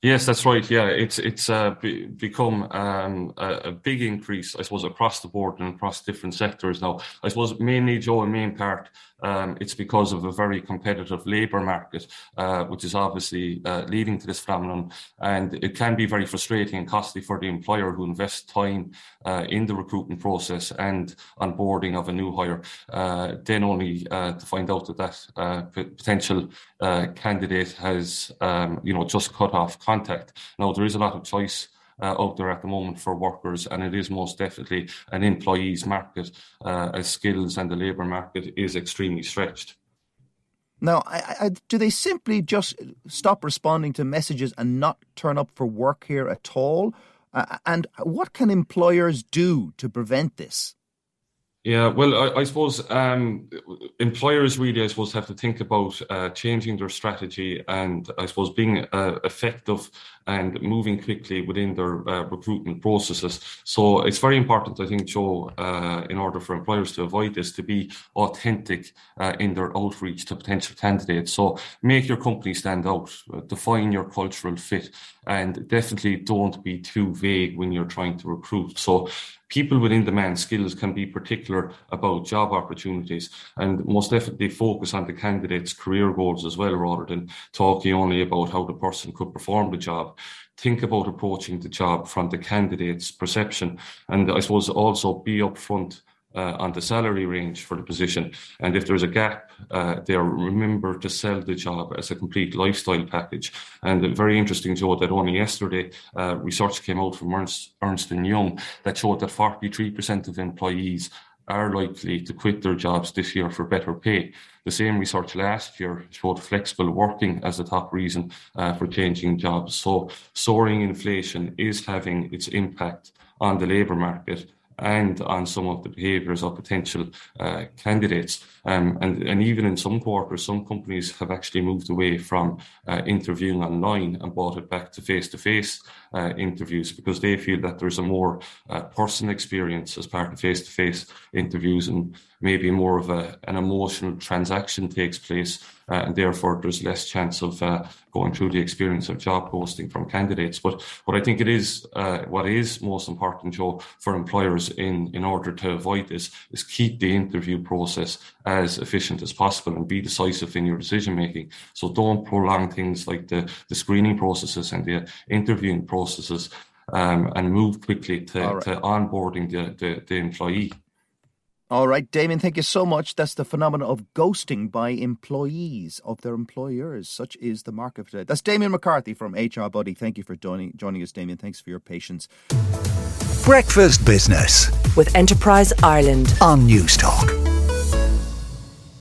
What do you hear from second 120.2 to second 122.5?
soaring inflation is having its